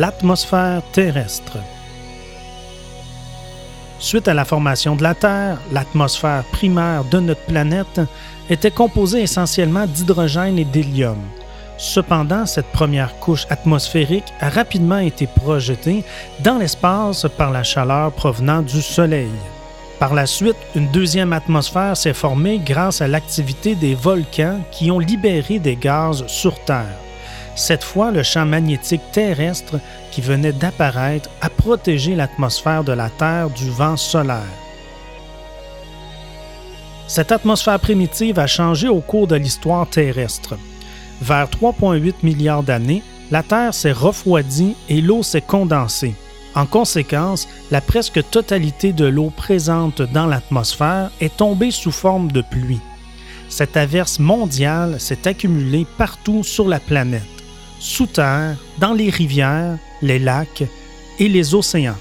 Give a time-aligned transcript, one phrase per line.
[0.00, 1.58] l'atmosphère terrestre.
[3.98, 8.00] Suite à la formation de la Terre, l'atmosphère primaire de notre planète
[8.48, 11.18] était composée essentiellement d'hydrogène et d'hélium.
[11.76, 16.02] Cependant, cette première couche atmosphérique a rapidement été projetée
[16.42, 19.36] dans l'espace par la chaleur provenant du Soleil.
[19.98, 24.98] Par la suite, une deuxième atmosphère s'est formée grâce à l'activité des volcans qui ont
[24.98, 27.09] libéré des gaz sur Terre.
[27.56, 33.50] Cette fois, le champ magnétique terrestre qui venait d'apparaître a protégé l'atmosphère de la Terre
[33.50, 34.44] du vent solaire.
[37.06, 40.56] Cette atmosphère primitive a changé au cours de l'histoire terrestre.
[41.20, 46.14] Vers 3,8 milliards d'années, la Terre s'est refroidie et l'eau s'est condensée.
[46.54, 52.42] En conséquence, la presque totalité de l'eau présente dans l'atmosphère est tombée sous forme de
[52.42, 52.80] pluie.
[53.48, 57.22] Cette averse mondiale s'est accumulée partout sur la planète,
[57.80, 60.64] sous terre, dans les rivières, les lacs
[61.18, 61.96] et les océans.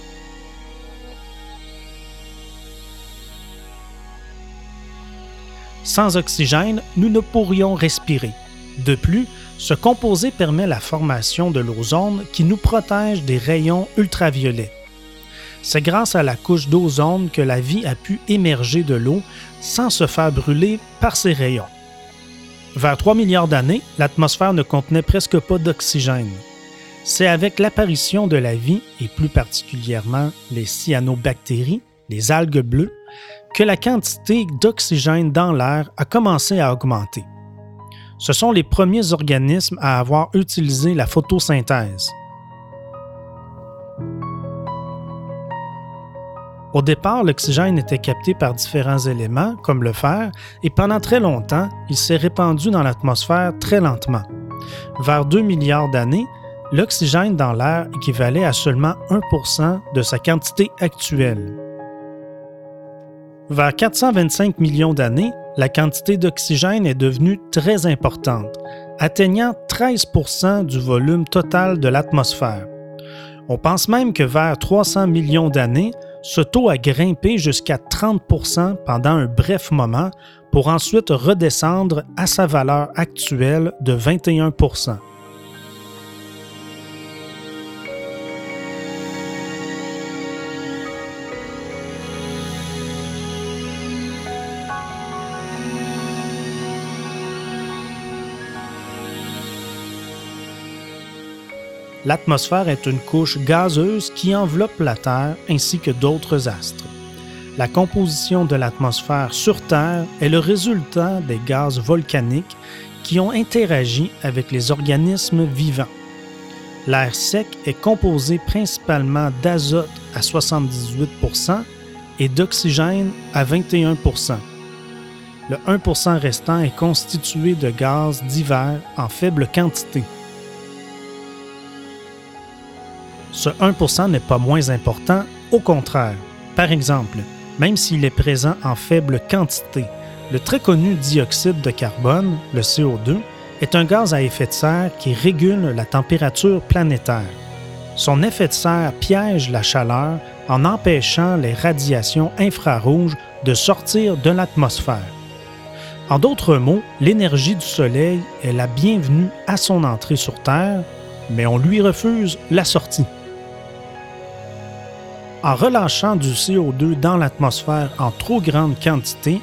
[5.84, 8.32] Sans oxygène, nous ne pourrions respirer.
[8.86, 9.26] De plus,
[9.58, 14.72] ce composé permet la formation de l'ozone qui nous protège des rayons ultraviolets.
[15.62, 19.22] C'est grâce à la couche d'ozone que la vie a pu émerger de l'eau
[19.62, 21.66] sans se faire brûler par ces rayons.
[22.76, 26.32] Vers 3 milliards d'années, l'atmosphère ne contenait presque pas d'oxygène.
[27.04, 32.94] C'est avec l'apparition de la vie, et plus particulièrement les cyanobactéries, les algues bleues,
[33.56, 37.24] que la quantité d'oxygène dans l'air a commencé à augmenter.
[38.20, 42.12] Ce sont les premiers organismes à avoir utilisé la photosynthèse.
[46.74, 50.32] Au départ, l'oxygène était capté par différents éléments, comme le fer,
[50.62, 54.22] et pendant très longtemps, il s'est répandu dans l'atmosphère très lentement.
[55.00, 56.28] Vers 2 milliards d'années,
[56.72, 61.56] l'oxygène dans l'air équivalait à seulement 1% de sa quantité actuelle.
[63.50, 68.56] Vers 425 millions d'années, la quantité d'oxygène est devenue très importante,
[69.00, 72.68] atteignant 13% du volume total de l'atmosphère.
[73.48, 79.12] On pense même que vers 300 millions d'années, ce taux a grimpé jusqu'à 30% pendant
[79.12, 80.12] un bref moment
[80.52, 84.52] pour ensuite redescendre à sa valeur actuelle de 21
[102.10, 106.86] L'atmosphère est une couche gazeuse qui enveloppe la Terre ainsi que d'autres astres.
[107.56, 112.58] La composition de l'atmosphère sur Terre est le résultat des gaz volcaniques
[113.04, 115.94] qui ont interagi avec les organismes vivants.
[116.88, 121.62] L'air sec est composé principalement d'azote à 78%
[122.18, 124.34] et d'oxygène à 21%
[125.52, 130.04] Le 1% restant est constitué de gaz divers en faible quantité.
[133.40, 135.24] Ce 1% n'est pas moins important,
[135.54, 136.18] au contraire.
[136.58, 137.20] Par exemple,
[137.58, 139.86] même s'il est présent en faible quantité,
[140.30, 143.20] le très connu dioxyde de carbone, le CO2,
[143.62, 147.32] est un gaz à effet de serre qui régule la température planétaire.
[147.96, 154.32] Son effet de serre piège la chaleur en empêchant les radiations infrarouges de sortir de
[154.32, 155.14] l'atmosphère.
[156.10, 160.84] En d'autres mots, l'énergie du Soleil est la bienvenue à son entrée sur Terre,
[161.30, 163.06] mais on lui refuse la sortie.
[165.42, 169.40] En relâchant du CO2 dans l'atmosphère en trop grande quantité,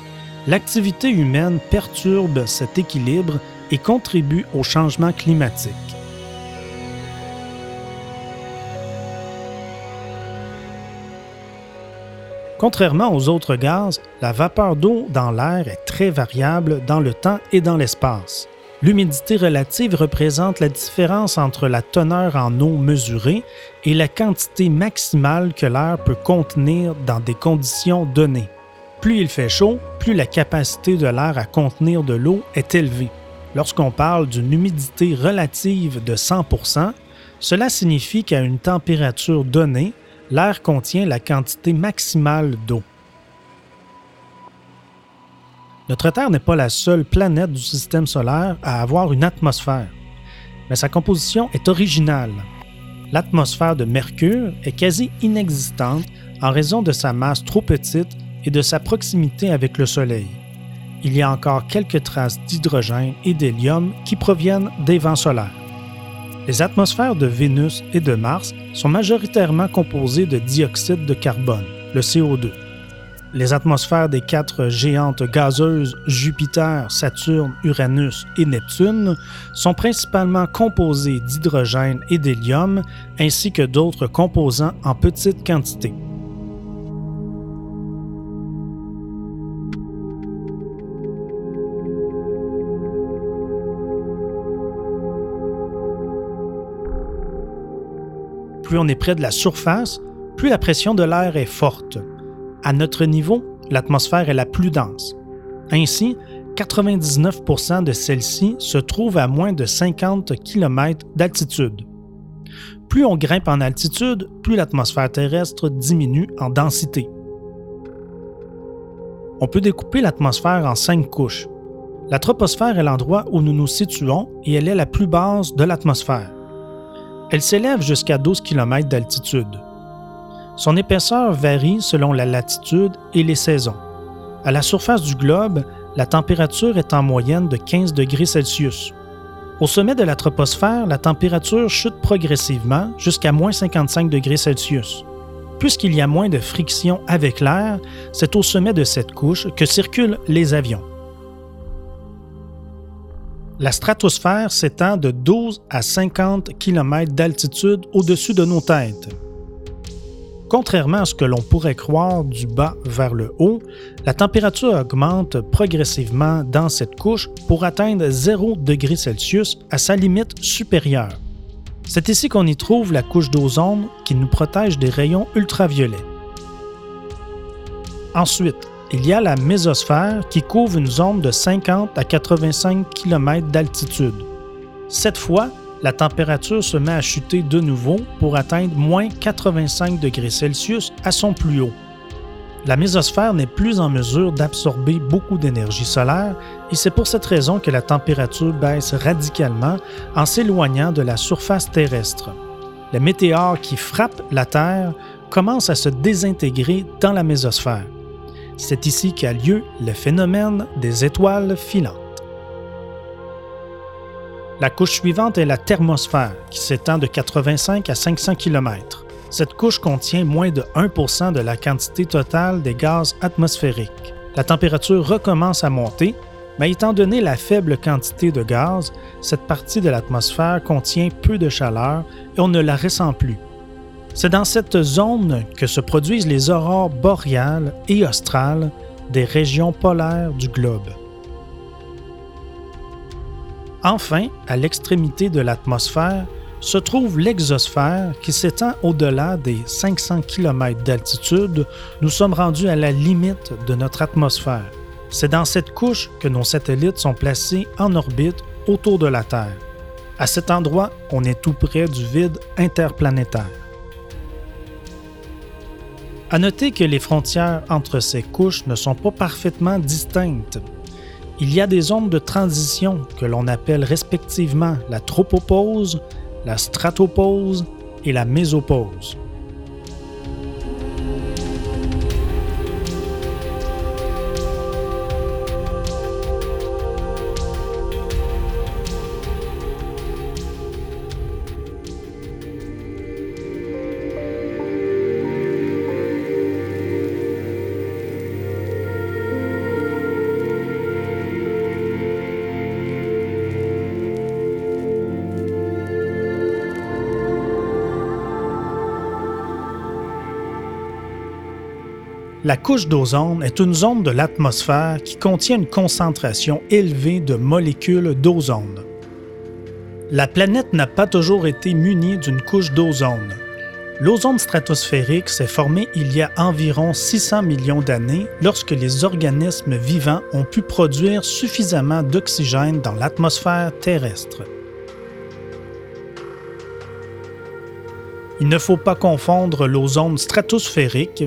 [0.46, 3.38] l'activité humaine perturbe cet équilibre
[3.70, 5.72] et contribue au changement climatique.
[12.58, 17.38] Contrairement aux autres gaz, la vapeur d'eau dans l'air est très variable dans le temps
[17.52, 18.48] et dans l'espace.
[18.82, 23.42] L'humidité relative représente la différence entre la teneur en eau mesurée
[23.84, 28.48] et la quantité maximale que l'air peut contenir dans des conditions données.
[29.00, 33.10] Plus il fait chaud, plus la capacité de l'air à contenir de l'eau est élevée.
[33.54, 36.92] Lorsqu'on parle d'une humidité relative de 100%
[37.38, 39.92] cela signifie qu'à une température donnée,
[40.30, 42.82] l'air contient la quantité maximale d'eau.
[45.88, 49.88] Notre Terre n'est pas la seule planète du système solaire à avoir une atmosphère,
[50.68, 52.32] mais sa composition est originale.
[53.12, 56.04] L'atmosphère de Mercure est quasi inexistante
[56.42, 60.26] en raison de sa masse trop petite et de sa proximité avec le Soleil.
[61.04, 65.54] Il y a encore quelques traces d'hydrogène et d'hélium qui proviennent des vents solaires.
[66.48, 72.00] Les atmosphères de Vénus et de Mars sont majoritairement composées de dioxyde de carbone, le
[72.00, 72.50] CO2.
[73.36, 79.14] Les atmosphères des quatre géantes gazeuses Jupiter, Saturne, Uranus et Neptune
[79.52, 82.80] sont principalement composées d'hydrogène et d'hélium
[83.20, 85.92] ainsi que d'autres composants en petite quantité.
[98.62, 100.00] plus on est près de la surface,
[100.36, 101.98] plus la pression de l'air est forte.
[102.66, 105.14] À notre niveau, l'atmosphère est la plus dense.
[105.70, 106.16] Ainsi,
[106.56, 111.86] 99% de celle-ci se trouve à moins de 50 km d'altitude.
[112.88, 117.08] Plus on grimpe en altitude, plus l'atmosphère terrestre diminue en densité.
[119.40, 121.46] On peut découper l'atmosphère en cinq couches.
[122.10, 125.62] La troposphère est l'endroit où nous nous situons et elle est la plus basse de
[125.62, 126.32] l'atmosphère.
[127.30, 129.60] Elle s'élève jusqu'à 12 km d'altitude.
[130.56, 133.76] Son épaisseur varie selon la latitude et les saisons.
[134.42, 135.64] À la surface du globe,
[135.96, 138.94] la température est en moyenne de 15 degrés Celsius.
[139.60, 145.04] Au sommet de la troposphère, la température chute progressivement jusqu'à moins 55 degrés Celsius.
[145.58, 147.78] Puisqu'il y a moins de friction avec l'air,
[148.12, 150.82] c'est au sommet de cette couche que circulent les avions.
[153.58, 159.08] La stratosphère s'étend de 12 à 50 km d'altitude au-dessus de nos têtes.
[160.48, 163.60] Contrairement à ce que l'on pourrait croire du bas vers le haut,
[164.04, 170.40] la température augmente progressivement dans cette couche pour atteindre 0 degré Celsius à sa limite
[170.40, 171.18] supérieure.
[171.88, 175.96] C'est ici qu'on y trouve la couche d'ozone qui nous protège des rayons ultraviolets.
[178.14, 183.48] Ensuite, il y a la mésosphère qui couvre une zone de 50 à 85 km
[183.48, 184.14] d'altitude.
[184.88, 185.50] Cette fois,
[185.82, 191.12] la température se met à chuter de nouveau pour atteindre moins 85 degrés Celsius à
[191.12, 191.72] son plus haut.
[192.66, 196.34] La mésosphère n'est plus en mesure d'absorber beaucoup d'énergie solaire
[196.72, 199.76] et c'est pour cette raison que la température baisse radicalement
[200.16, 202.30] en s'éloignant de la surface terrestre.
[202.92, 204.92] Les météores qui frappent la Terre
[205.30, 207.86] commencent à se désintégrer dans la mésosphère.
[208.56, 212.05] C'est ici qu'a lieu le phénomène des étoiles filantes.
[214.58, 219.04] La couche suivante est la thermosphère, qui s'étend de 85 à 500 km.
[219.28, 224.14] Cette couche contient moins de 1% de la quantité totale des gaz atmosphériques.
[224.34, 226.14] La température recommence à monter,
[226.58, 231.50] mais étant donné la faible quantité de gaz, cette partie de l'atmosphère contient peu de
[231.50, 232.04] chaleur
[232.34, 233.36] et on ne la ressent plus.
[234.14, 238.70] C'est dans cette zone que se produisent les aurores boréales et australes
[239.10, 240.88] des régions polaires du globe.
[243.86, 246.26] Enfin, à l'extrémité de l'atmosphère,
[246.58, 251.64] se trouve l'exosphère qui s'étend au-delà des 500 km d'altitude.
[252.00, 254.68] Nous sommes rendus à la limite de notre atmosphère.
[255.08, 259.56] C'est dans cette couche que nos satellites sont placés en orbite autour de la Terre.
[260.18, 263.46] À cet endroit, on est tout près du vide interplanétaire.
[266.28, 270.58] À noter que les frontières entre ces couches ne sont pas parfaitement distinctes.
[271.38, 276.00] Il y a des zones de transition que l'on appelle respectivement la tropopause,
[276.46, 277.66] la stratopause
[278.04, 279.18] et la mésopause.
[312.46, 318.14] La couche d'ozone est une zone de l'atmosphère qui contient une concentration élevée de molécules
[318.14, 318.84] d'ozone.
[320.12, 323.34] La planète n'a pas toujours été munie d'une couche d'ozone.
[323.98, 330.22] L'ozone stratosphérique s'est formé il y a environ 600 millions d'années lorsque les organismes vivants
[330.32, 334.44] ont pu produire suffisamment d'oxygène dans l'atmosphère terrestre.
[338.38, 341.24] Il ne faut pas confondre l'ozone stratosphérique,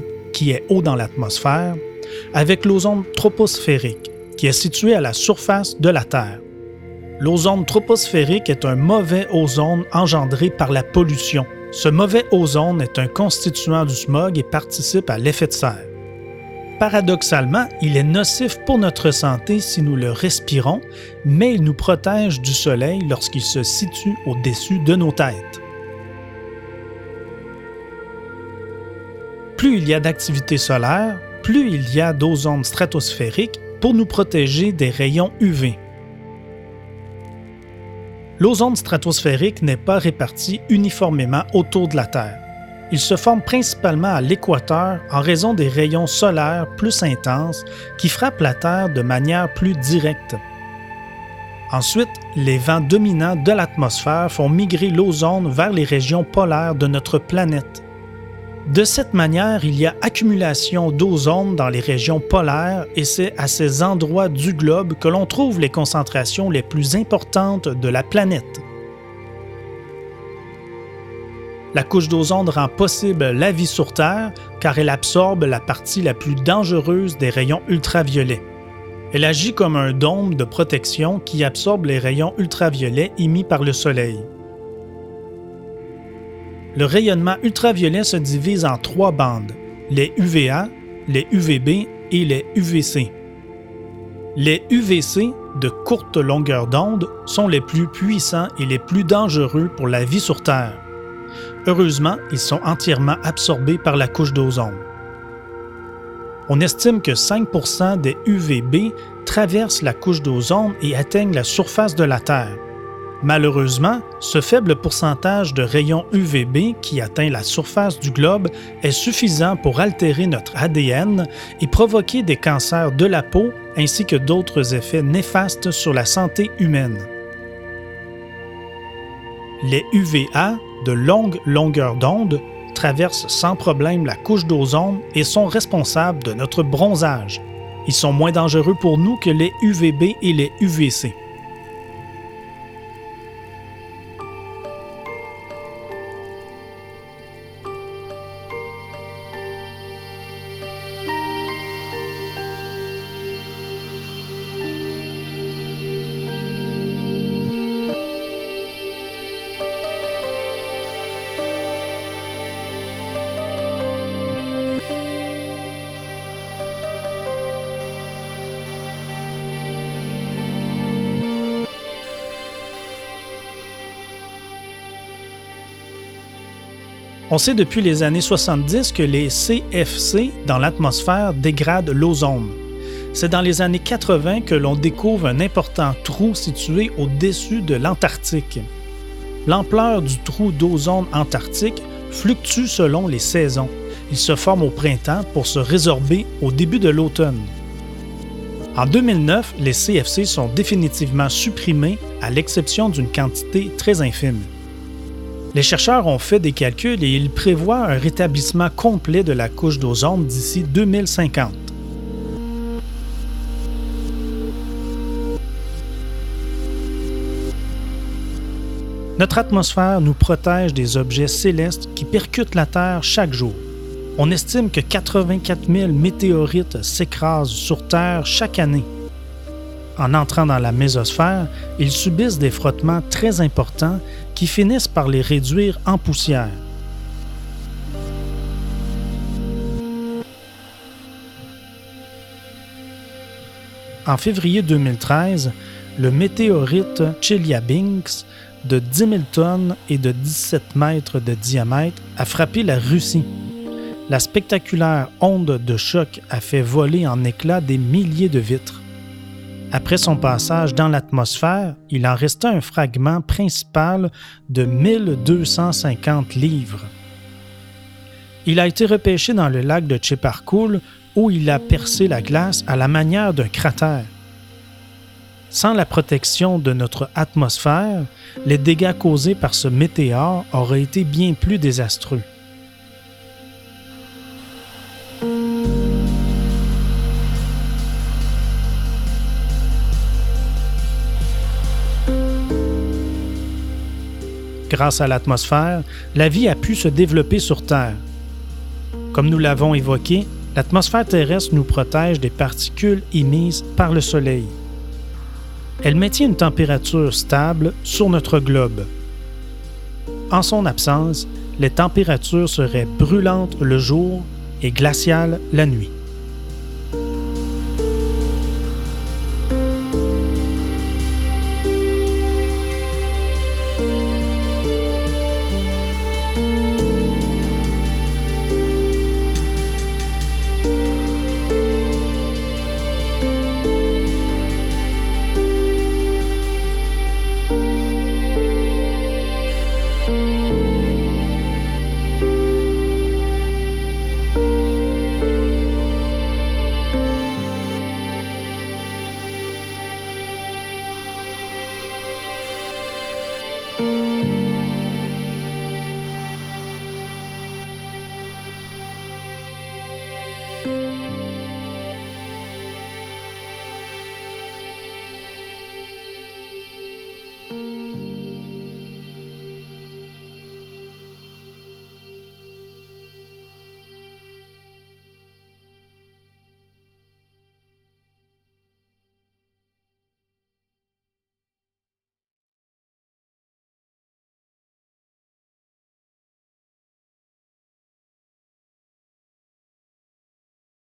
[0.48, 1.76] est haut dans l'atmosphère,
[2.34, 6.40] avec l'ozone troposphérique, qui est situé à la surface de la Terre.
[7.20, 11.46] L'ozone troposphérique est un mauvais ozone engendré par la pollution.
[11.72, 15.86] Ce mauvais ozone est un constituant du smog et participe à l'effet de serre.
[16.80, 20.80] Paradoxalement, il est nocif pour notre santé si nous le respirons,
[21.26, 25.60] mais il nous protège du soleil lorsqu'il se situe au-dessus de nos têtes.
[29.60, 34.72] Plus il y a d'activité solaire, plus il y a d'ozone stratosphérique pour nous protéger
[34.72, 35.78] des rayons UV.
[38.40, 42.40] L'ozone stratosphérique n'est pas réparti uniformément autour de la Terre.
[42.94, 47.66] Il se forme principalement à l'équateur en raison des rayons solaires plus intenses
[47.98, 50.38] qui frappent la Terre de manière plus directe.
[51.74, 57.20] Ensuite, les vents dominants de l'atmosphère font migrer l'ozone vers les régions polaires de notre
[57.20, 57.84] planète.
[58.74, 63.48] De cette manière, il y a accumulation d'ozone dans les régions polaires et c'est à
[63.48, 68.62] ces endroits du globe que l'on trouve les concentrations les plus importantes de la planète.
[71.74, 76.14] La couche d'ozone rend possible la vie sur Terre car elle absorbe la partie la
[76.14, 78.44] plus dangereuse des rayons ultraviolets.
[79.14, 83.74] Elle agit comme un dôme de protection qui absorbe les rayons ultraviolets émis par le
[83.74, 84.20] Soleil.
[86.80, 89.52] Le rayonnement ultraviolet se divise en trois bandes,
[89.90, 90.70] les UVA,
[91.10, 93.12] les UVB et les UVC.
[94.38, 99.90] Les UVC, de courte longueur d'onde, sont les plus puissants et les plus dangereux pour
[99.90, 100.80] la vie sur Terre.
[101.68, 104.78] Heureusement, ils sont entièrement absorbés par la couche d'ozone.
[106.48, 108.94] On estime que 5% des UVB
[109.26, 112.56] traversent la couche d'ozone et atteignent la surface de la Terre.
[113.22, 118.48] Malheureusement, ce faible pourcentage de rayons UVB qui atteint la surface du globe
[118.82, 121.28] est suffisant pour altérer notre ADN
[121.60, 126.50] et provoquer des cancers de la peau ainsi que d'autres effets néfastes sur la santé
[126.60, 126.98] humaine.
[129.64, 132.40] Les UVA de longue longueur d'onde
[132.74, 137.42] traversent sans problème la couche d'ozone et sont responsables de notre bronzage.
[137.86, 141.14] Ils sont moins dangereux pour nous que les UVB et les UVC.
[177.32, 182.50] On sait depuis les années 70 que les CFC dans l'atmosphère dégradent l'ozone.
[183.14, 188.60] C'est dans les années 80 que l'on découvre un important trou situé au-dessus de l'Antarctique.
[189.46, 193.70] L'ampleur du trou d'ozone antarctique fluctue selon les saisons.
[194.10, 197.42] Il se forme au printemps pour se résorber au début de l'automne.
[198.76, 204.42] En 2009, les CFC sont définitivement supprimés à l'exception d'une quantité très infime.
[205.56, 209.80] Les chercheurs ont fait des calculs et ils prévoient un rétablissement complet de la couche
[209.80, 211.54] d'ozone d'ici 2050.
[219.18, 223.54] Notre atmosphère nous protège des objets célestes qui percutent la Terre chaque jour.
[224.20, 228.86] On estime que 84 000 météorites s'écrasent sur Terre chaque année
[230.00, 234.00] en entrant dans la mésosphère, ils subissent des frottements très importants
[234.34, 236.50] qui finissent par les réduire en poussière.
[244.08, 245.52] En février 2013,
[246.00, 248.26] le météorite Chelyabinsk
[248.66, 253.24] de 10 000 tonnes et de 17 mètres de diamètre a frappé la Russie.
[254.10, 258.79] La spectaculaire onde de choc a fait voler en éclats des milliers de vitres.
[259.72, 264.12] Après son passage dans l'atmosphère, il en restait un fragment principal
[264.50, 266.86] de 1250 livres.
[268.48, 270.82] Il a été repêché dans le lac de Cheparkoul
[271.16, 274.06] où il a percé la glace à la manière d'un cratère.
[275.52, 278.06] Sans la protection de notre atmosphère,
[278.48, 282.22] les dégâts causés par ce météore auraient été bien plus désastreux.
[294.80, 295.84] Grâce à l'atmosphère,
[296.16, 297.98] la vie a pu se développer sur Terre.
[299.12, 304.46] Comme nous l'avons évoqué, l'atmosphère terrestre nous protège des particules émises par le Soleil.
[305.84, 308.86] Elle maintient une température stable sur notre globe.
[310.32, 311.28] En son absence,
[311.60, 314.24] les températures seraient brûlantes le jour
[314.62, 315.90] et glaciales la nuit.